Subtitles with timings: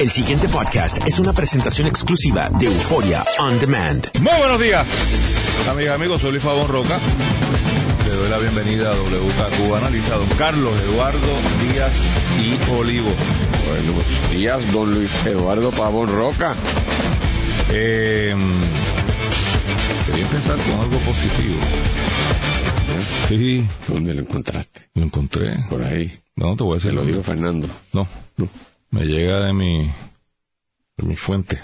[0.00, 4.08] El siguiente podcast es una presentación exclusiva de Euforia On Demand.
[4.18, 4.86] Muy buenos días,
[5.68, 6.22] amigas y amigos.
[6.22, 6.98] Soy Luis Fabón Roca.
[8.08, 11.28] Le doy la bienvenida a WKQ Analiza, don Carlos Eduardo
[11.60, 11.92] Díaz
[12.40, 13.10] y Olivo.
[13.68, 16.54] Buenos días, don Luis Eduardo Pavón Roca.
[17.70, 18.34] Eh,
[20.06, 21.60] quería empezar con algo positivo.
[23.28, 24.88] Sí, ¿Dónde lo encontraste?
[24.94, 25.62] lo encontré.
[25.68, 26.18] Por ahí.
[26.36, 27.68] No, te voy a decir lo digo Fernando.
[27.92, 28.48] No, No.
[28.90, 29.86] Me llega de mi,
[30.96, 31.60] de mi fuente.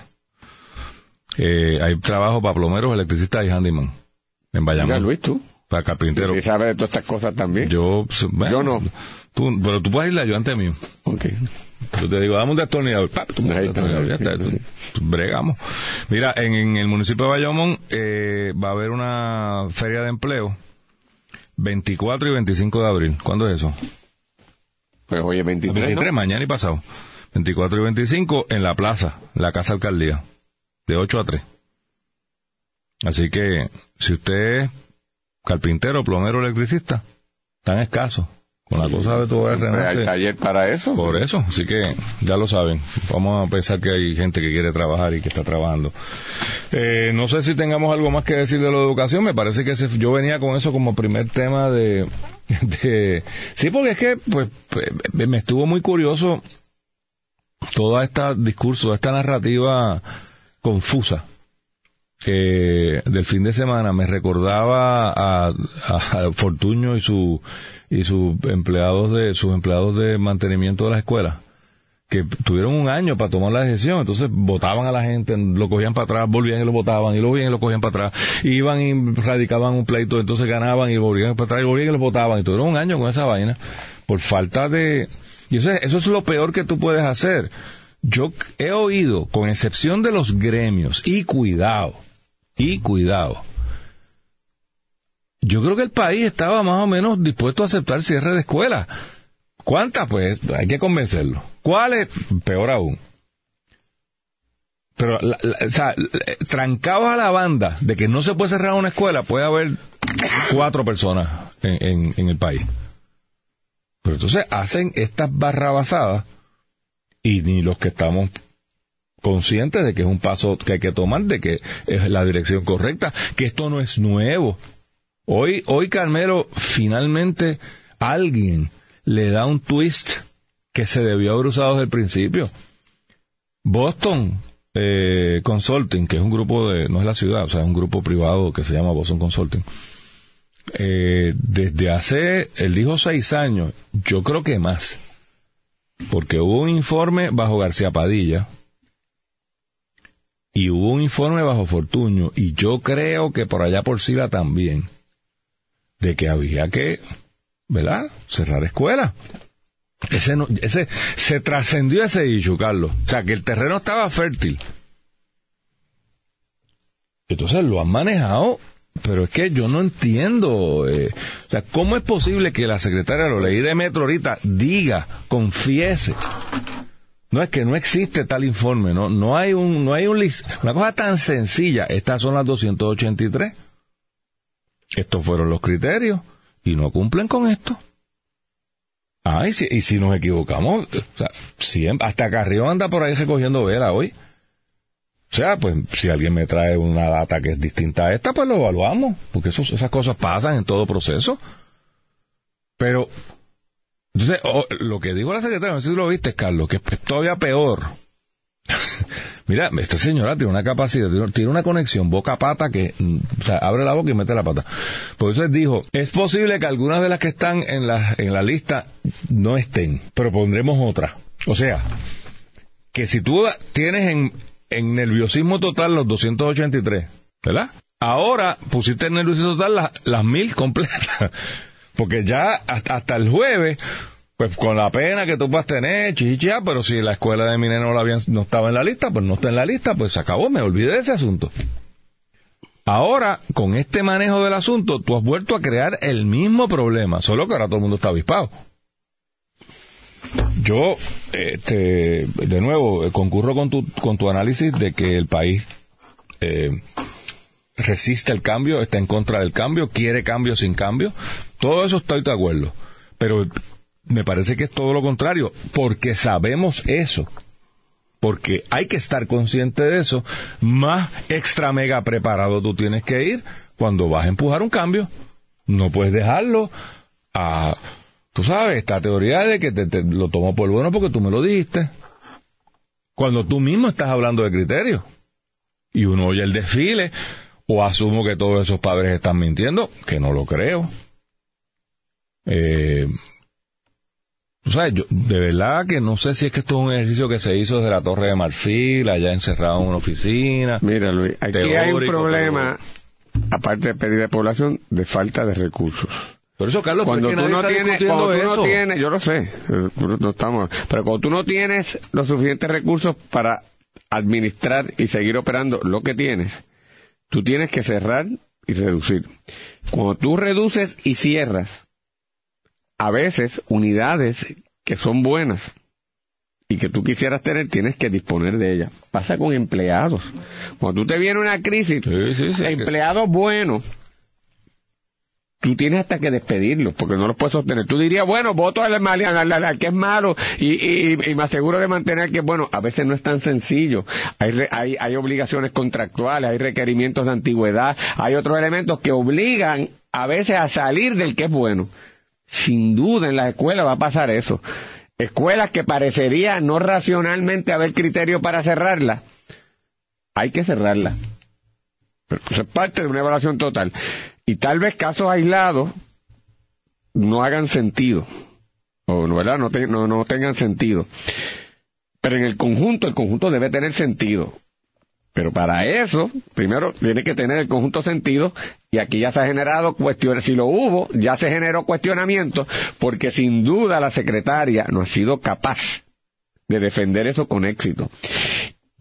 [1.38, 3.92] Eh, hay trabajo para plomeros, electricistas y handyman
[4.52, 5.02] en Mira, Bayamón.
[5.02, 5.40] Luis, tú.
[5.68, 6.36] Para carpintero.
[6.36, 7.68] ¿Y sabes de todas estas cosas también?
[7.68, 8.80] Yo, pues, bueno, Yo no.
[9.34, 10.74] Tú, pero tú puedes ir ayudante mío.
[11.02, 11.26] Ok.
[12.00, 13.10] Yo te digo, dame un destornillador.
[13.10, 13.30] ¡pap!
[13.32, 13.82] Tú Ahí está.
[14.04, 14.38] ya está.
[14.38, 14.50] Tú-
[15.02, 15.58] Bregamos.
[16.08, 20.56] Mira, en, en el municipio de Bayamón eh, va a haber una feria de empleo
[21.56, 23.18] 24 y 25 de abril.
[23.22, 23.74] ¿Cuándo es eso?
[25.06, 26.12] Pues oye, 23, 23, ¿no?
[26.16, 26.80] mañana y pasado.
[27.36, 30.24] 24 y 25 en la plaza, la Casa Alcaldía,
[30.86, 31.42] de 8 a 3.
[33.04, 34.70] Así que, si usted es
[35.44, 37.04] carpintero, plomero, electricista,
[37.62, 38.26] tan escaso.
[38.68, 40.04] Con la cosa de todo el Hay renace.
[40.04, 40.96] taller para eso.
[40.96, 42.80] Por eso, así que ya lo saben.
[43.12, 45.92] Vamos a pensar que hay gente que quiere trabajar y que está trabajando.
[46.72, 49.22] Eh, no sé si tengamos algo más que decir de la educación.
[49.22, 52.08] Me parece que ese- yo venía con eso como primer tema de,
[52.82, 53.22] de...
[53.54, 56.42] Sí, porque es que pues pues, me estuvo muy curioso
[57.74, 60.02] toda esta discurso, esta narrativa
[60.60, 61.24] confusa
[62.18, 67.40] que del fin de semana me recordaba a, a Fortuño y su
[67.90, 71.36] y sus empleados de sus empleados de mantenimiento de las escuelas
[72.08, 75.92] que tuvieron un año para tomar la decisión, entonces votaban a la gente, lo cogían
[75.92, 78.80] para atrás, volvían y lo votaban, y lo volvían y lo cogían para atrás, iban
[78.80, 82.38] y radicaban un pleito, entonces ganaban y volvían para atrás, y volvían y lo votaban,
[82.38, 83.58] y tuvieron un año con esa vaina,
[84.06, 85.08] por falta de...
[85.50, 87.50] Y eso, es- eso es lo peor que tú puedes hacer.
[88.02, 91.94] Yo he oído, con excepción de los gremios, y cuidado,
[92.56, 93.42] y cuidado,
[95.40, 98.86] yo creo que el país estaba más o menos dispuesto a aceptar cierre de escuelas.
[99.64, 100.08] ¿Cuántas?
[100.08, 101.42] Pues hay que convencerlo.
[101.62, 102.08] ¿Cuáles?
[102.44, 102.98] Peor aún.
[104.96, 105.94] Pero, la- o sea,
[106.48, 109.72] trancados a la banda de que no se puede cerrar una escuela, puede haber
[110.52, 111.28] cuatro personas
[111.62, 112.62] en, en- en el país.
[114.06, 116.24] Pero entonces hacen estas barrabasadas
[117.24, 118.30] y ni los que estamos
[119.20, 121.58] conscientes de que es un paso que hay que tomar, de que
[121.88, 124.58] es la dirección correcta, que esto no es nuevo.
[125.24, 127.58] Hoy, hoy Carmelo, finalmente
[127.98, 128.70] alguien
[129.04, 130.08] le da un twist
[130.72, 132.48] que se debió haber usado desde el principio.
[133.64, 134.38] Boston
[134.72, 137.74] eh, Consulting, que es un grupo de, no es la ciudad, o sea, es un
[137.74, 139.64] grupo privado que se llama Boston Consulting.
[140.74, 144.98] Eh, desde hace, él dijo seis años, yo creo que más,
[146.10, 148.48] porque hubo un informe bajo García Padilla
[150.52, 154.88] y hubo un informe bajo Fortuño y yo creo que por allá por Sila también,
[156.00, 156.98] de que había que,
[157.68, 158.04] ¿verdad?
[158.26, 159.12] Cerrar escuelas.
[160.10, 162.90] Ese, no, ese se trascendió ese issue, Carlos.
[163.04, 164.58] O sea, que el terreno estaba fértil.
[167.28, 168.60] Entonces lo han manejado,
[169.02, 170.88] pero es que yo no entiendo.
[170.88, 171.10] eh,
[171.46, 176.14] o sea, ¿cómo es posible que la secretaria, lo leí de Metro ahorita, diga, confiese?
[177.30, 180.16] No es que no existe tal informe, no, no hay un, no hay un
[180.62, 181.84] una cosa tan sencilla.
[181.84, 183.52] Estas son las 283.
[184.96, 186.20] Estos fueron los criterios
[186.64, 187.78] y no cumplen con esto.
[189.24, 193.14] Ah, y si, y si nos equivocamos, o sea, siempre, hasta Carrión anda por ahí
[193.14, 194.14] recogiendo vela hoy.
[195.32, 198.48] O sea, pues si alguien me trae una data que es distinta a esta, pues
[198.48, 201.38] lo evaluamos, porque esas cosas pasan en todo proceso.
[202.78, 203.08] Pero,
[204.14, 207.00] entonces, o- lo que dijo la secretaria, no sé si lo viste, Carlos, que es
[207.00, 207.80] todavía peor.
[209.46, 213.84] Mira, esta señora tiene una capacidad, tiene- una conexión boca-pata que, mm, o sea, abre
[213.84, 214.64] la boca y mete la pata.
[215.18, 218.32] Por eso él dijo, es posible que algunas de las que están en la, en
[218.32, 218.86] la lista
[219.28, 221.16] no estén, pero pondremos otra.
[221.46, 221.82] O sea,
[222.92, 224.32] que si tú tienes en,
[224.76, 227.06] en nerviosismo total los 283,
[227.42, 227.70] ¿verdad?
[228.00, 231.30] Ahora pusiste en nerviosismo total las, mil completas.
[231.96, 233.78] Porque ya hasta, el jueves,
[234.36, 237.68] pues con la pena que tú puedas tener, chichicha, pero si la escuela de mi
[237.68, 240.20] nene no, no estaba en la lista, pues no está en la lista, pues se
[240.20, 241.50] acabó, me olvidé de ese asunto.
[242.84, 247.48] Ahora, con este manejo del asunto, tú has vuelto a crear el mismo problema, solo
[247.48, 248.50] que ahora todo el mundo está avispado.
[250.62, 250.96] Yo,
[251.32, 255.66] este, de nuevo, eh, concurro con tu, con tu análisis de que el país
[256.40, 256.70] eh,
[257.76, 261.12] resiste el cambio, está en contra del cambio, quiere cambio sin cambio.
[261.58, 262.72] Todo eso estoy de acuerdo.
[263.18, 263.46] Pero
[264.04, 267.28] me parece que es todo lo contrario, porque sabemos eso.
[268.20, 270.24] Porque hay que estar consciente de eso.
[270.60, 273.44] Más extra mega preparado tú tienes que ir
[273.76, 275.08] cuando vas a empujar un cambio.
[275.66, 276.70] No puedes dejarlo
[277.34, 277.76] a,
[278.36, 281.30] tú sabes, esta teoría de que te, te lo tomo por bueno porque tú me
[281.30, 281.88] lo dijiste.
[283.14, 285.02] Cuando tú mismo estás hablando de criterios.
[285.90, 287.12] Y uno oye el desfile,
[287.66, 290.90] o asumo que todos esos padres están mintiendo, que no lo creo.
[292.44, 293.08] Eh,
[294.66, 297.30] o sea, yo de verdad que no sé si es que esto es un ejercicio
[297.30, 300.78] que se hizo desde la Torre de Marfil, allá encerrado en una oficina.
[300.82, 302.78] Mira, Luis, aquí hay un problema,
[303.50, 306.10] aparte de pérdida de población, de falta de recursos.
[306.56, 308.56] Por eso, Carlos, Cuando tú, no tienes, cuando tú eso.
[308.56, 309.38] no tienes, yo lo sé,
[309.68, 309.88] eh,
[310.20, 313.62] no estamos, pero cuando tú no tienes los suficientes recursos para
[314.08, 316.52] administrar y seguir operando lo que tienes,
[317.28, 318.26] tú tienes que cerrar
[318.66, 319.26] y reducir.
[319.90, 321.84] Cuando tú reduces y cierras,
[322.98, 324.46] a veces unidades
[324.84, 325.72] que son buenas
[326.68, 328.92] y que tú quisieras tener, tienes que disponer de ellas.
[329.10, 330.22] Pasa con empleados.
[330.78, 332.64] Cuando tú te viene una crisis, Sí, sí, sí.
[332.64, 333.84] empleados buenos,
[335.66, 337.86] tú tienes hasta que despedirlos, porque no los puedes sostener.
[337.86, 342.30] Tú dirías, bueno, voto al, mal- al- que es malo y, me aseguro de mantener
[342.30, 342.68] que bueno.
[342.70, 344.04] A veces no es tan sencillo.
[344.38, 350.28] Hay, hay, hay obligaciones contractuales, hay requerimientos de antigüedad, hay otros elementos que obligan a
[350.28, 351.88] veces a salir del que es bueno.
[352.46, 354.62] Sin duda en las escuelas va a pasar eso.
[355.18, 359.22] Escuelas que parecería no racionalmente haber criterio para cerrarlas,
[360.36, 361.16] hay que cerrarlas.
[362.28, 363.92] Pero es parte de una evaluación total.
[364.46, 365.90] Y tal vez casos aislados
[367.14, 368.26] no hagan sentido.
[369.06, 369.58] O no, ¿verdad?
[369.58, 371.06] No, te- no, no tengan sentido.
[372.20, 374.52] Pero en el conjunto, el conjunto debe tener sentido.
[375.32, 378.54] Pero para eso, primero tiene que tener el conjunto sentido,
[378.90, 382.66] y aquí ya se ha generado cuestiones, si lo hubo, ya se generó cuestionamiento,
[382.98, 386.04] porque sin duda la secretaria no ha sido capaz
[386.68, 388.10] de defender eso con éxito.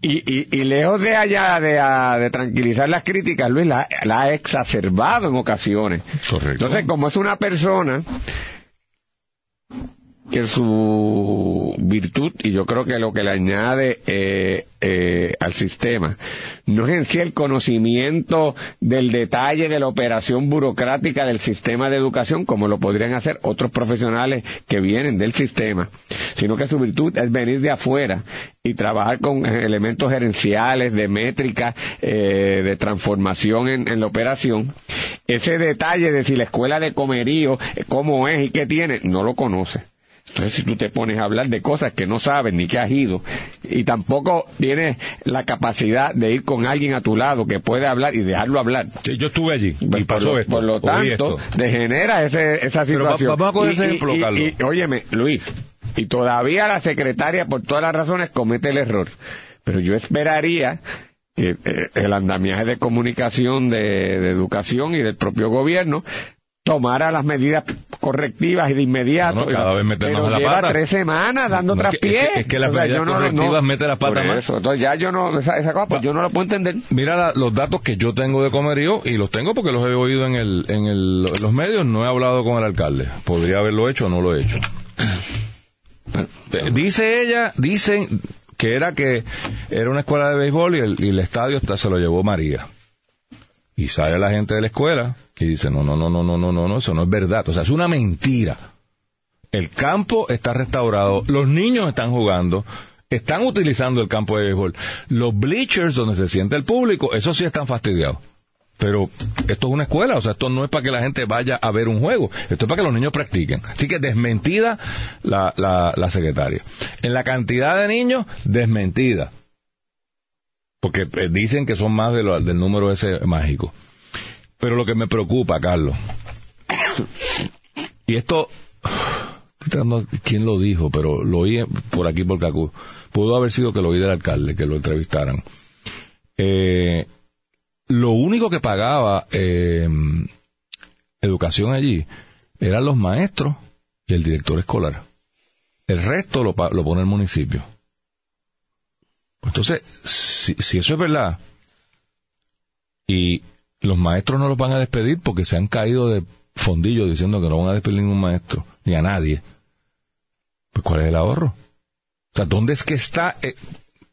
[0.02, 4.24] Y, y, y lejos de allá de, ah, de tranquilizar las críticas, Luis la, la
[4.24, 6.02] ha exacerbado en ocasiones.
[6.30, 6.66] Correcto.
[6.66, 8.04] Entonces, como es una persona
[10.32, 16.18] que su virtud, y yo creo que lo que le añade eh, eh, al sistema,
[16.66, 21.98] no es en sí el conocimiento del detalle de la operación burocrática del sistema de
[21.98, 25.90] educación, como lo podrían hacer otros profesionales que vienen del sistema,
[26.36, 28.24] sino que su virtud es venir de afuera
[28.64, 34.74] y trabajar con elementos gerenciales, de métrica, eh, de transformación en, en la operación.
[35.28, 39.24] Ese detalle de si la escuela de comerío, eh, cómo es y qué tiene, no
[39.24, 39.95] lo conoce.
[40.28, 42.90] Entonces, si tú te pones a hablar de cosas que no sabes ni que has
[42.90, 43.22] ido,
[43.64, 48.16] y tampoco tienes la capacidad de ir con alguien a tu lado que puede hablar
[48.16, 50.52] y dejarlo hablar, Sí, yo estuve allí y pues, pasó por lo, esto.
[50.52, 51.58] por lo tanto, esto.
[51.58, 53.30] degenera ese, esa Pero situación.
[53.38, 54.42] vamos a coger ese ejemplo, y- Carlos.
[54.60, 55.44] y- óyeme, Luis,
[55.96, 59.10] y todavía la secretaria, por todas las razones, comete el error.
[59.64, 60.82] Pero yo esperaría
[61.36, 61.58] que eh,
[61.94, 66.04] el andamiaje de comunicación, de, de educación y del propio gobierno
[66.64, 67.64] tomara las medidas
[67.98, 69.36] correctivas y de inmediato.
[69.36, 70.70] No, no, cada vez mete Pero más la lleva pata.
[70.70, 72.20] tres semanas dando No, es que- traspié.
[72.24, 74.38] es que- es que las correctivas mete la pata por más.
[74.40, 74.58] eso.
[74.58, 76.76] Entonces ya yo no, esa, esa cosa, pues yo no lo puedo entender.
[76.90, 79.94] Mira la- los datos que yo tengo de comerío y los tengo porque los he
[79.94, 81.86] oído en, el, en, el, en los medios.
[81.86, 83.08] No he hablado con el alcalde.
[83.24, 84.58] Podría haberlo hecho o no lo he hecho.
[86.72, 88.22] Dice ella, dicen
[88.58, 89.24] que era que
[89.70, 92.68] era una escuela de béisbol y el, y el estadio hasta se lo llevó María.
[93.76, 96.52] Y sale la gente de la escuela y dice, no, no, no, no, no, no,
[96.52, 97.48] no, no, eso no es verdad.
[97.50, 98.58] O sea, es una mentira.
[99.52, 102.66] El campo está restaurado, los niños están jugando,
[103.10, 104.74] están utilizando el campo de béisbol.
[105.10, 108.18] Los bleachers donde se siente el público, eso sí están fastidiados.
[108.78, 109.10] Pero
[109.48, 111.72] esto es una escuela, o sea, esto no es para que la gente vaya a
[111.72, 113.62] ver un juego, esto es para que los niños practiquen.
[113.66, 114.78] Así que desmentida
[115.24, 116.62] la, la, la secretaria.
[117.02, 119.32] En la cantidad de niños, desmentida.
[120.82, 123.74] Porque eh, dicen que son más del número ese mágico.
[124.58, 125.96] Pero lo que me preocupa, Carlos,
[128.08, 128.50] y esto
[130.24, 132.72] quién lo dijo, pero lo oí por aquí por.
[133.12, 135.44] Pudo haber sido que lo oí del alcalde, que lo entrevistaran.
[136.38, 137.08] Eh,
[137.88, 139.88] lo único que pagaba eh,
[141.22, 142.06] educación allí
[142.60, 143.56] eran los maestros
[144.08, 145.04] y el director escolar.
[145.88, 147.64] El resto lo, lo pone el municipio.
[149.42, 151.40] Entonces, si, si eso es verdad,
[153.08, 153.44] y
[153.86, 156.24] los maestros no los van a despedir porque se han caído de
[156.56, 159.42] fondillo diciendo que no van a despedir ningún maestro, ni a nadie,
[160.72, 161.48] pues ¿cuál es el ahorro?
[161.48, 163.38] O sea, ¿dónde es que está?
[163.42, 163.56] eh,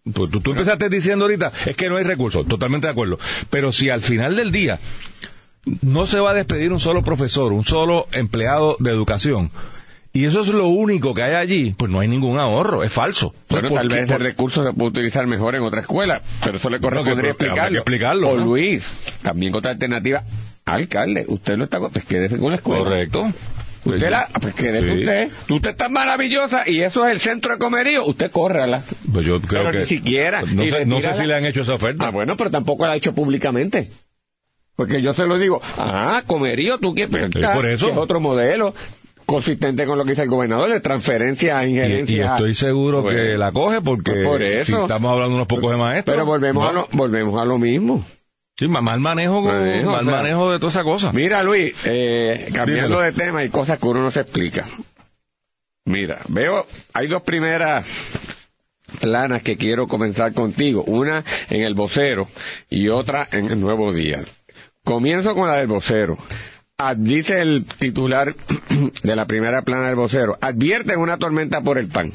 [0.05, 3.19] pues tú, tú empezaste diciendo ahorita, es que no hay recursos, totalmente de acuerdo.
[3.50, 4.81] Pero si al final del día
[5.83, 9.50] no se va a despedir un solo profesor, un solo empleado de educación,
[10.12, 13.35] y eso es lo único que hay allí, pues no hay ningún ahorro, es falso.
[13.49, 13.95] Bueno, ¿Por tal qué?
[13.95, 17.45] vez ese recurso se puede utilizar mejor en otra escuela, pero eso le correspondería que
[17.45, 17.78] explicarlo.
[17.78, 18.45] explicarlo, O ¿no?
[18.45, 18.92] Luis,
[19.23, 20.23] también otra alternativa,
[20.64, 22.85] alcalde, usted lo está, pues quédese con la escuela.
[22.85, 23.33] Correcto.
[23.85, 24.99] Usted la, pues quédese Sí.
[25.00, 25.31] usted.
[25.50, 28.85] Usted está maravillosa y eso es el centro de comerío, usted córrala.
[29.12, 29.78] Pues yo creo Pero que...
[29.81, 30.42] ni siquiera.
[30.42, 32.07] No sé, no si le han hecho esa oferta.
[32.07, 33.90] Ah, bueno, pero tampoco la ha hecho públicamente.
[34.76, 37.87] Porque yo se lo digo, ah, comerío, tú quieres, pues, ah, por eso.
[37.87, 38.73] que es otro modelo
[39.33, 42.17] consistente con lo que dice el gobernador de transferencia a Y, injerencia.
[42.17, 44.77] y estoy seguro Pues, que la coge porque pues por eso.
[44.77, 46.15] si estamos hablando unos pocos de maestros.
[46.15, 46.69] Pero volvemos, no.
[46.69, 48.05] a lo, volvemos a lo mismo.
[48.57, 51.12] Sí, ma- mal manejo, Manejo, mal o sea, manejo de toda esa cosa.
[51.12, 54.67] Mira, Luis, eh, cambiando de tema, hay cosas que uno no se explica.
[55.85, 57.87] Mira, veo, hay dos primeras
[59.01, 60.85] planas que quiero comenzar contigo.
[60.87, 62.29] Una en el vocero
[62.71, 64.21] y otra en el nuevo día.
[64.85, 66.19] Comienzo con la del vocero.
[66.97, 68.35] Dice el titular
[69.02, 72.12] de la primera plana del vocero, advierten una tormenta por el pan.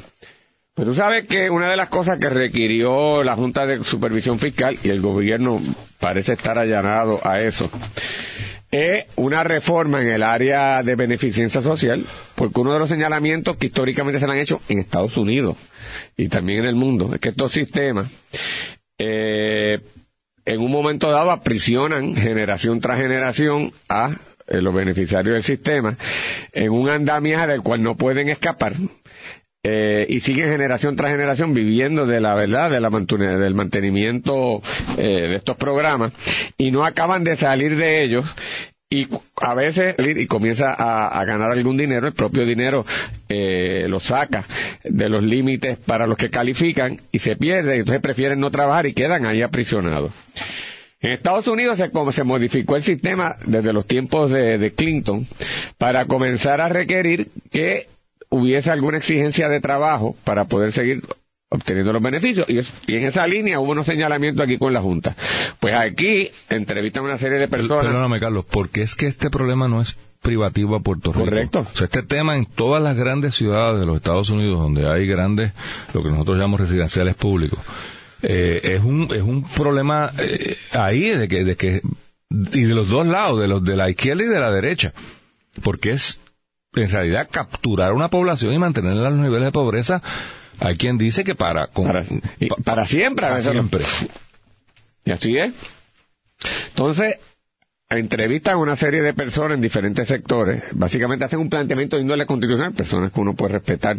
[0.74, 4.78] Pues tú sabes que una de las cosas que requirió la Junta de Supervisión Fiscal,
[4.84, 5.60] y el gobierno
[6.00, 7.72] parece estar allanado a eso,
[8.70, 13.68] es una reforma en el área de beneficencia social, porque uno de los señalamientos que
[13.68, 15.58] históricamente se han hecho en Estados Unidos
[16.16, 18.12] y también en el mundo, es que estos sistemas,
[19.00, 19.82] eh,
[20.46, 25.98] en un momento dado aprisionan generación tras generación a eh, los beneficiarios del sistema
[26.52, 28.74] en un andamiaje del cual no pueden escapar
[29.64, 34.62] eh, y siguen generación tras generación viviendo de la verdad, de la del mantenimiento
[34.98, 36.14] eh, de estos programas
[36.58, 38.26] y no acaban de salir de ellos
[38.90, 42.86] y a veces y comienza a, a ganar algún dinero, el propio dinero
[43.28, 44.46] eh, lo saca
[44.86, 48.94] de los límites para los que califican y se pierde, entonces prefieren no trabajar y
[48.94, 50.12] quedan ahí aprisionados.
[51.00, 51.78] En Estados Unidos
[52.12, 55.28] se, modificó el sistema desde los tiempos de, de Clinton
[55.78, 57.88] para comenzar a requerir que
[58.30, 61.04] hubiese alguna exigencia de trabajo para poder seguir
[61.50, 62.50] obteniendo los beneficios.
[62.50, 65.16] Y, es- y en esa línea hubo unos señalamientos aquí con la Junta.
[65.60, 67.86] Pues aquí entrevistan a una serie de personas.
[67.86, 71.26] Perdóname, Carlos, porque es que este problema no es privativo a Puerto Rico.
[71.26, 71.60] Correcto.
[71.60, 75.06] O sea, este tema en todas las grandes ciudades de los Estados Unidos, donde hay
[75.06, 75.54] grandes,
[75.94, 77.60] lo que nosotros llamamos residenciales públicos,
[78.22, 81.82] eh, es un es un problema eh, ahí de que de que
[82.30, 84.94] y de los dos lados, de los de la izquierda y de la derecha,
[85.64, 86.20] porque es
[86.76, 90.02] en realidad capturar una población y mantenerla a los niveles de pobreza.
[90.60, 92.04] Hay quien dice que para con- para,
[92.40, 93.26] y pa- para siempre.
[93.28, 93.84] para siempre.
[95.06, 95.54] Y así es.
[96.70, 97.16] Entonces,
[97.90, 100.64] entrevistan a una serie de personas en diferentes sectores.
[100.74, 103.98] Básicamente hacen un planteamiento de índole constitucional, personas que uno puede respetar,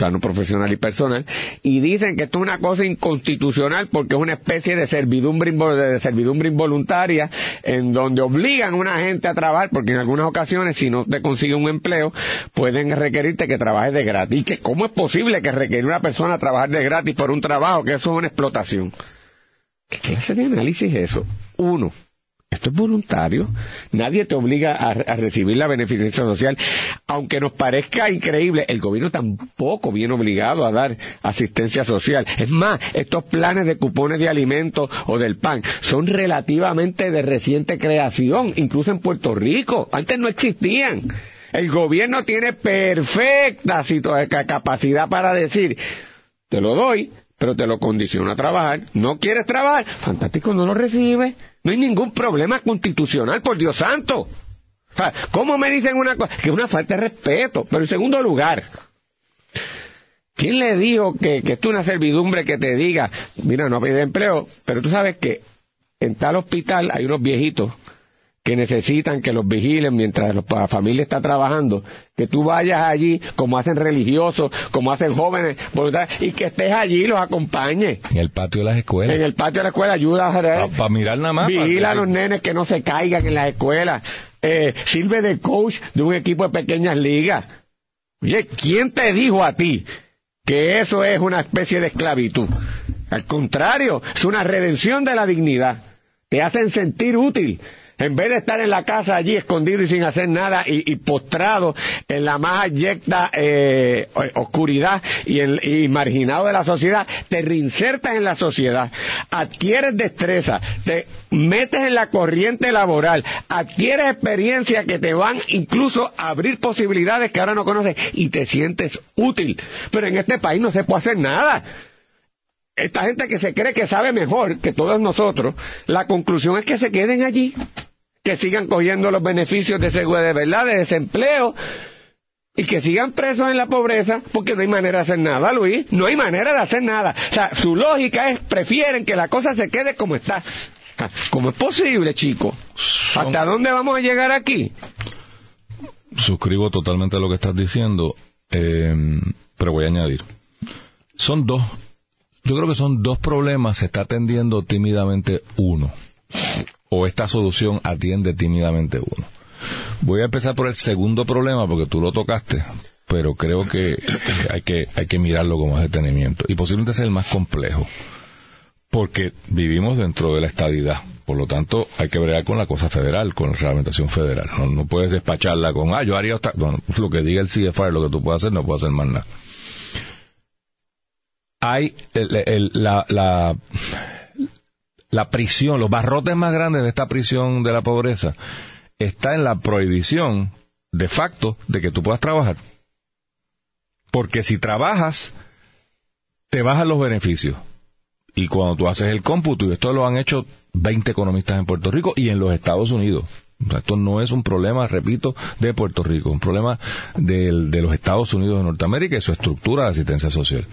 [0.00, 1.26] plano profesional y personal,
[1.62, 6.00] y dicen que esto es una cosa inconstitucional porque es una especie de servidumbre, de
[6.00, 7.28] servidumbre involuntaria
[7.62, 11.20] en donde obligan a una gente a trabajar, porque en algunas ocasiones si no te
[11.20, 12.14] consigue un empleo,
[12.54, 14.38] pueden requerirte que trabajes de gratis.
[14.38, 17.84] ¿Y que cómo es posible que requiere una persona trabajar de gratis por un trabajo
[17.84, 18.94] que eso es una explotación?
[19.90, 21.26] ¿Qué clase de análisis es eso?
[21.58, 21.92] Uno,
[22.50, 23.48] esto es voluntario.
[23.92, 26.58] Nadie te obliga a, recibir la beneficencia social.
[27.06, 32.26] Aunque nos parezca increíble, el gobierno tampoco viene obligado a dar asistencia social.
[32.38, 37.78] Es más, estos planes de cupones de alimentos o del pan son relativamente de reciente
[37.78, 39.88] creación, incluso en Puerto Rico.
[39.92, 41.02] Antes no existían.
[41.52, 43.84] El gobierno tiene perfecta
[44.46, 45.76] capacidad para decir,
[46.48, 48.82] te lo doy, pero te lo condiciono a trabajar.
[48.92, 49.86] ¿No quieres trabajar?
[49.86, 51.34] Fantástico, no lo recibe.
[51.64, 54.20] No hay ningún problema constitucional, por Dios santo.
[54.20, 56.36] O sea, ¿cómo me dicen una cosa?
[56.36, 57.64] Que es una falta de respeto.
[57.64, 58.62] Pero en segundo lugar,
[60.34, 63.10] ¿quién le dijo que, esto es una servidumbre que te diga,
[63.42, 65.40] mira, no hay empleo, pero tú sabes que
[65.98, 67.72] en tal hospital hay unos viejitos
[68.50, 71.84] que necesitan que los vigilen mientras la familia está trabajando,
[72.16, 75.56] que tú vayas allí como hacen religiosos, como hacen jóvenes,
[76.18, 78.00] y que estés allí y los acompañes.
[78.10, 79.14] En el patio de las escuelas.
[79.14, 81.46] En el patio de la escuela ayuda a Para mirar nada más.
[81.46, 84.02] vigila a los nenes que no se caigan en las escuelas,
[84.42, 87.44] eh, sirve de coach de un equipo de pequeñas ligas.
[88.20, 89.86] Oye, ¿quién te dijo a ti
[90.44, 92.48] que eso es una especie de esclavitud?
[93.10, 95.84] Al contrario, es una redención de la dignidad.
[96.28, 97.60] Te hacen sentir útil.
[98.00, 101.74] En vez de estar en la casa allí escondido y sin hacer nada y, postrado
[102.08, 108.24] en la más abyecta eh, oscuridad y, y marginado de la sociedad, te reinsertas en
[108.24, 108.90] la sociedad,
[109.30, 116.30] adquieres destreza, te metes en la corriente laboral, adquieres experiencia que te van incluso a
[116.30, 119.60] abrir posibilidades que ahora no conoces y te sientes útil.
[119.90, 121.62] Pero en este país no se puede hacer nada
[122.76, 125.54] esta gente que se cree que sabe mejor que todos nosotros,
[125.86, 127.54] la conclusión es que se queden allí,
[128.22, 131.54] que sigan cogiendo los beneficios de seguro de verdad, de desempleo,
[132.56, 135.86] y que sigan presos en la pobreza, porque no hay manera de hacer nada, Luis,
[135.92, 137.14] no hay manera de hacer nada.
[137.30, 140.42] O sea, su lógica es, prefieren que la cosa se quede como está.
[141.30, 142.54] ¿Cómo es posible, chico?
[143.16, 144.72] ¿Hasta dónde vamos a llegar aquí?
[146.16, 148.14] Suscribo totalmente a lo que estás diciendo,
[148.50, 148.94] eh,
[149.56, 150.22] pero voy a añadir.
[151.14, 151.62] Son dos
[152.44, 155.92] yo creo que son dos problemas, se está atendiendo tímidamente uno.
[156.90, 159.26] O esta solución atiende tímidamente uno.
[160.00, 162.64] Voy a empezar por el segundo problema porque tú lo tocaste,
[163.06, 163.96] pero creo que
[164.50, 166.44] hay que, hay que mirarlo con más detenimiento.
[166.48, 167.86] Y posiblemente es el más complejo.
[168.90, 171.00] Porque vivimos dentro de la estadidad.
[171.24, 174.50] Por lo tanto, hay que bregar con la cosa federal, con la reglamentación federal.
[174.74, 178.10] No, puedes despacharla con, ah, yo haría, bueno, lo que diga el CFR, lo que
[178.10, 179.26] tú puedes hacer, no puedo hacer más nada
[181.60, 183.56] hay la, la,
[185.10, 188.34] la prisión, los barrotes más grandes de esta prisión de la pobreza
[188.98, 190.52] está en la prohibición
[190.92, 192.56] de facto de que tú puedas trabajar.
[194.10, 195.32] Porque si trabajas,
[196.48, 197.56] te bajan los beneficios.
[198.34, 201.90] Y cuando tú haces el cómputo, y esto lo han hecho 20 economistas en Puerto
[201.90, 203.24] Rico y en los Estados Unidos.
[203.76, 206.78] esto no es un problema, repito, de Puerto Rico, un problema
[207.16, 210.66] de, de los Estados Unidos de Norteamérica y su estructura de asistencia social.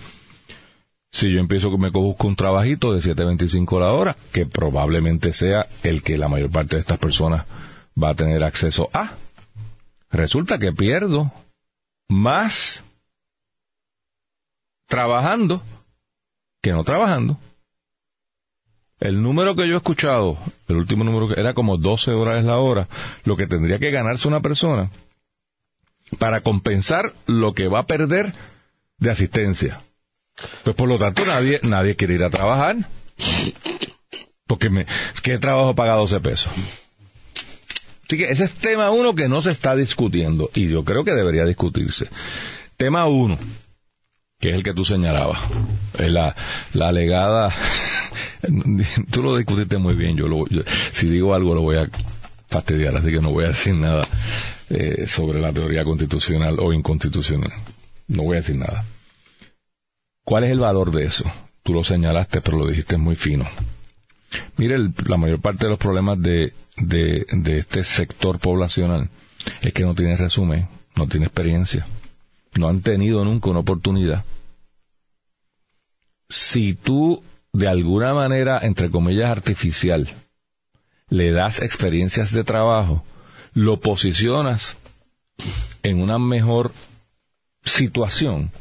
[1.11, 5.67] Si yo empiezo que me busco un trabajito de 7.25 la hora, que probablemente sea
[5.83, 7.45] el que la mayor parte de estas personas
[8.01, 9.15] va a tener acceso a,
[10.11, 11.31] resulta que pierdo
[12.09, 12.83] más
[14.87, 15.61] trabajando
[16.61, 17.37] que no trabajando.
[18.99, 22.57] El número que yo he escuchado, el último número que era como 12 horas la
[22.57, 22.87] hora,
[23.25, 24.89] lo que tendría que ganarse una persona
[26.19, 28.33] para compensar lo que va a perder
[28.97, 29.81] de asistencia.
[30.63, 32.77] Pues por lo tanto nadie, nadie quiere ir a trabajar.
[34.45, 34.85] Porque me,
[35.23, 36.51] ¿qué trabajo paga 12 pesos?
[38.05, 41.11] Así que ese es tema uno que no se está discutiendo y yo creo que
[41.11, 42.07] debería discutirse.
[42.77, 43.37] Tema uno,
[44.39, 45.39] que es el que tú señalabas,
[45.97, 46.33] es la,
[46.73, 47.51] la alegada,
[49.11, 50.45] tú lo discutiste muy bien, yo, lo,
[50.93, 51.89] si digo algo lo voy a
[52.47, 54.07] fastidiar, así que no voy a decir nada
[54.69, 57.51] eh, sobre la teoría constitucional o inconstitucional,
[58.07, 58.85] no voy a decir nada.
[60.27, 61.23] ¿Cuál es el valor de eso?
[61.63, 63.47] Tú lo señalaste, pero lo dijiste muy fino.
[64.57, 69.09] Mire, la mayor parte de los problemas de, de, este sector poblacional
[69.61, 71.87] es que no tiene resumen, no tiene experiencia,
[72.55, 74.25] no han tenido nunca una oportunidad.
[76.27, 80.13] Si tú, de alguna manera, entre comillas, artificial,
[81.07, 83.05] le das experiencias de trabajo,
[83.53, 84.75] lo posicionas
[85.83, 86.73] en una mejor
[87.63, 88.51] situación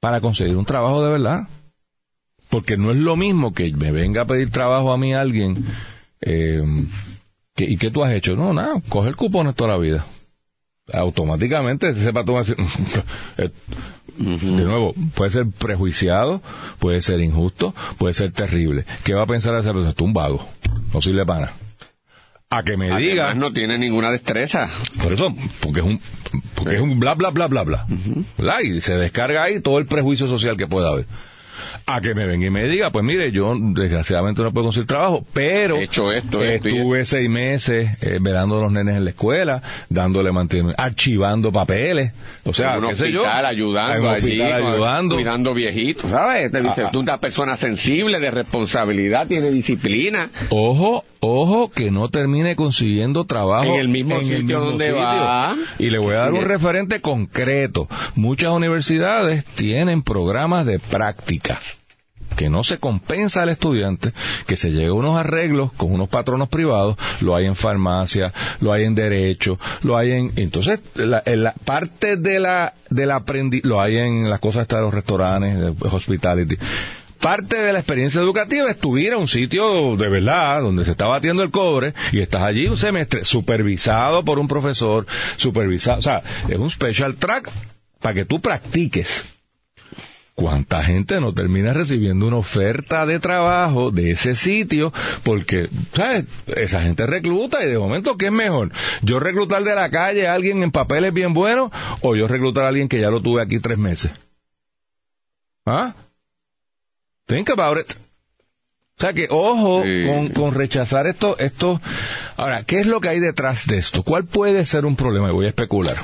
[0.00, 1.48] para conseguir un trabajo de verdad.
[2.48, 5.64] Porque no es lo mismo que me venga a pedir trabajo a mí alguien.
[6.20, 6.62] Eh,
[7.56, 8.36] ¿Y qué tú has hecho?
[8.36, 10.06] No, nada, coge el cupón toda la vida.
[10.92, 12.38] Automáticamente sepa tú
[13.38, 13.50] eh,
[14.18, 16.40] De nuevo, puede ser prejuiciado,
[16.78, 18.84] puede ser injusto, puede ser terrible.
[19.02, 19.92] ¿Qué va a pensar esa persona?
[19.94, 20.46] Tú un vago,
[20.92, 21.65] no sirve para nada
[22.50, 23.34] a que me diga.
[23.34, 24.68] no tiene ninguna destreza.
[25.02, 26.00] Por eso, porque es un,
[26.54, 27.86] porque es un bla bla bla bla bla.
[28.62, 31.06] Y se descarga ahí todo el prejuicio social que pueda haber
[31.86, 35.24] a que me venga y me diga, pues mire, yo desgraciadamente no puedo conseguir trabajo,
[35.32, 40.32] pero Hecho esto, estuve seis meses eh, velando a los nenes en la escuela, dándole
[40.32, 42.12] mantenimiento, archivando papeles,
[42.44, 46.50] o sea, qué sé yo, ayudando allí, ayudando, cuidando viejitos, ¿sabes?
[46.50, 50.30] Te dice, ah, tú una persona sensible, de responsabilidad, tiene disciplina.
[50.50, 55.54] Ojo, ojo, que no termine consiguiendo trabajo en el mismo sitio donde va.
[55.78, 57.88] Y le voy a dar un referente concreto.
[58.14, 61.45] Muchas universidades tienen programas de práctica
[62.36, 64.12] que no se compensa al estudiante,
[64.46, 68.72] que se llega a unos arreglos con unos patronos privados, lo hay en farmacia, lo
[68.72, 70.32] hay en derecho, lo hay en...
[70.36, 71.22] Entonces, la,
[71.64, 76.56] parte de la, del aprendizaje, lo hay en las cosas de los restaurantes, hospitality.
[77.20, 80.90] Parte de la experiencia educativa es tu ir a un sitio de verdad, donde se
[80.90, 85.06] está batiendo el cobre, y estás allí un semestre supervisado por un profesor,
[85.36, 87.50] supervisado, o sea, es un special track
[88.00, 89.24] para que tú practiques.
[90.36, 94.92] ¿Cuánta gente no termina recibiendo una oferta de trabajo de ese sitio?
[95.24, 96.26] Porque, ¿sabes?
[96.46, 98.70] Esa gente recluta y de momento, ¿qué es mejor?
[99.00, 101.70] ¿Yo reclutar de la calle a alguien en papeles bien buenos
[102.02, 104.10] o yo reclutar a alguien que ya lo tuve aquí tres meses?
[105.64, 105.94] ¿Ah?
[107.24, 107.96] Think about it.
[108.98, 111.80] O sea que, ojo con, con, rechazar esto, esto.
[112.36, 114.02] Ahora, ¿qué es lo que hay detrás de esto?
[114.02, 115.30] ¿Cuál puede ser un problema?
[115.30, 115.96] Y voy a especular.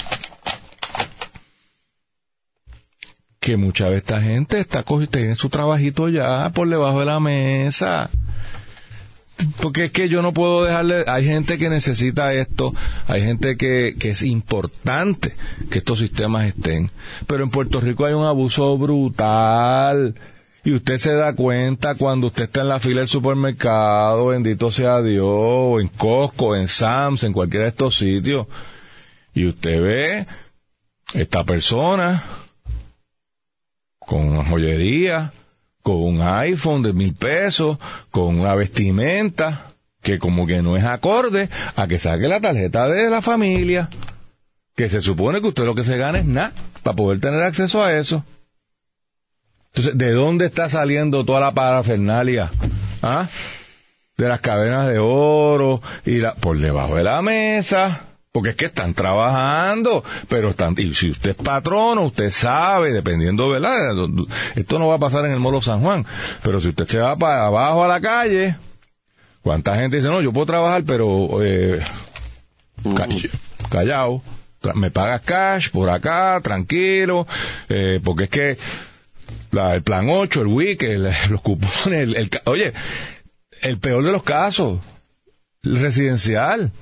[3.42, 8.08] Que mucha de esta gente está en su trabajito ya por debajo de la mesa.
[9.60, 12.72] Porque es que yo no puedo dejarle, hay gente que necesita esto,
[13.08, 15.34] hay gente que, que es importante
[15.68, 16.88] que estos sistemas estén,
[17.26, 20.14] pero en Puerto Rico hay un abuso brutal.
[20.62, 25.02] Y usted se da cuenta cuando usted está en la fila del supermercado, bendito sea
[25.02, 28.46] Dios, en Costco, en Sams, en cualquiera de estos sitios,
[29.34, 30.26] y usted ve
[31.14, 32.22] esta persona
[34.12, 35.32] con joyería,
[35.82, 37.78] con un iPhone de mil pesos,
[38.10, 39.72] con una vestimenta
[40.02, 43.88] que como que no es acorde a que saque la tarjeta de la familia,
[44.76, 47.82] que se supone que usted lo que se gana es nada para poder tener acceso
[47.82, 48.22] a eso.
[49.68, 52.50] Entonces, ¿de dónde está saliendo toda la parafernalia?
[53.00, 53.30] ¿Ah?
[54.18, 58.11] De las cadenas de oro y la, por debajo de la mesa.
[58.32, 63.50] Porque es que están trabajando, pero están, y si usted es patrono, usted sabe, dependiendo,
[63.50, 63.94] ¿verdad?
[64.54, 66.06] Esto no va a pasar en el Molo San Juan,
[66.42, 68.56] pero si usted se va para abajo a la calle,
[69.42, 71.84] ¿cuánta gente dice, no, yo puedo trabajar, pero, eh,
[73.70, 74.22] callado,
[74.74, 77.26] me pagas cash por acá, tranquilo,
[77.68, 78.58] eh, porque es que
[79.52, 80.82] el plan 8, el WIC,
[81.30, 82.72] los cupones, el, oye,
[83.60, 84.80] el peor de los casos,
[85.62, 86.72] el residencial,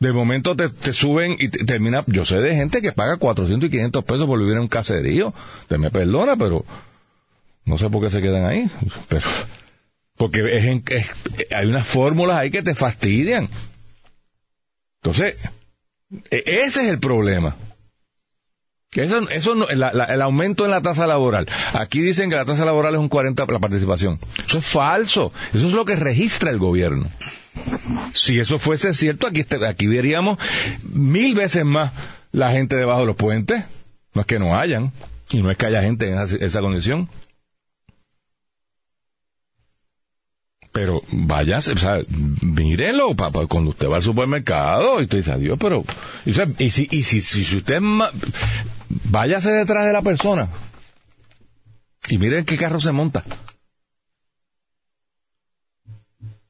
[0.00, 4.04] de momento te, suben y termina, yo sé de gente que paga 400 y 500
[4.04, 5.34] pesos por vivir en un caserío,
[5.68, 6.64] te me perdona, pero
[7.66, 8.70] no sé por qué se quedan ahí,
[9.08, 9.28] pero
[10.16, 11.10] porque es,
[11.54, 13.48] hay unas fórmulas ahí que te fastidian.
[15.02, 15.36] Entonces,
[16.30, 17.56] e, ese es el problema.
[18.92, 21.46] Eso, eso no, el aumento en la tasa laboral.
[21.74, 24.18] Aquí dicen que la tasa laboral es un 40 la participación.
[24.46, 25.32] Eso es falso.
[25.54, 27.08] Eso es lo que registra el gobierno.
[28.14, 30.38] Si eso fuese cierto, aquí, aquí veríamos
[30.82, 31.92] mil veces más
[32.32, 33.64] la gente debajo de los puentes.
[34.14, 34.92] No es que no hayan,
[35.30, 37.08] y no es que haya gente en esa, condición.
[40.72, 42.00] Pero váyase, o sea,
[42.42, 43.16] mírenlo
[43.48, 45.84] cuando usted va al supermercado y usted dice, adiós, pero...
[46.24, 47.80] Y, si, y si, si, usted...
[49.04, 50.48] váyase detrás de la persona
[52.08, 53.24] y miren qué carro se monta.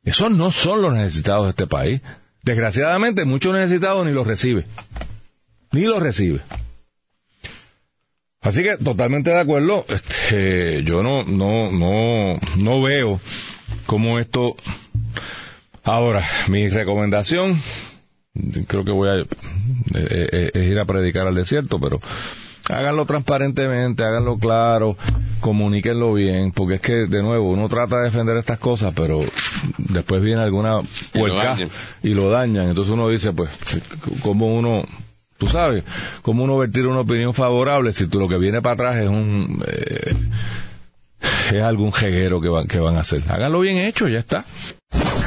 [0.02, 2.00] Esos no son los necesitados de este país.
[2.42, 4.64] Desgraciadamente, muchos necesitados ni los recibe.
[5.72, 6.40] Ni los recibe.
[8.40, 9.84] Así que totalmente de acuerdo.
[9.88, 13.20] Este, yo no, no, no, no veo
[13.86, 14.56] cómo esto.
[15.82, 17.60] Ahora, mi recomendación,
[18.66, 19.26] creo que voy a eh,
[19.94, 22.00] eh, eh, ir a predicar al desierto, pero
[22.72, 24.96] háganlo transparentemente, háganlo claro,
[25.40, 29.20] comuníquenlo bien, porque es que, de nuevo, uno trata de defender estas cosas, pero
[29.78, 30.80] después viene alguna
[31.12, 31.56] puerca
[32.02, 32.68] y lo dañan.
[32.68, 33.50] Entonces uno dice, pues,
[34.22, 34.84] como uno,
[35.38, 35.84] tú sabes,
[36.22, 39.62] como uno vertir una opinión favorable si tú lo que viene para atrás es un...
[39.66, 40.14] Eh,
[41.52, 43.22] es algún jeguero que van, que van a hacer.
[43.28, 44.46] Háganlo bien hecho, ya está.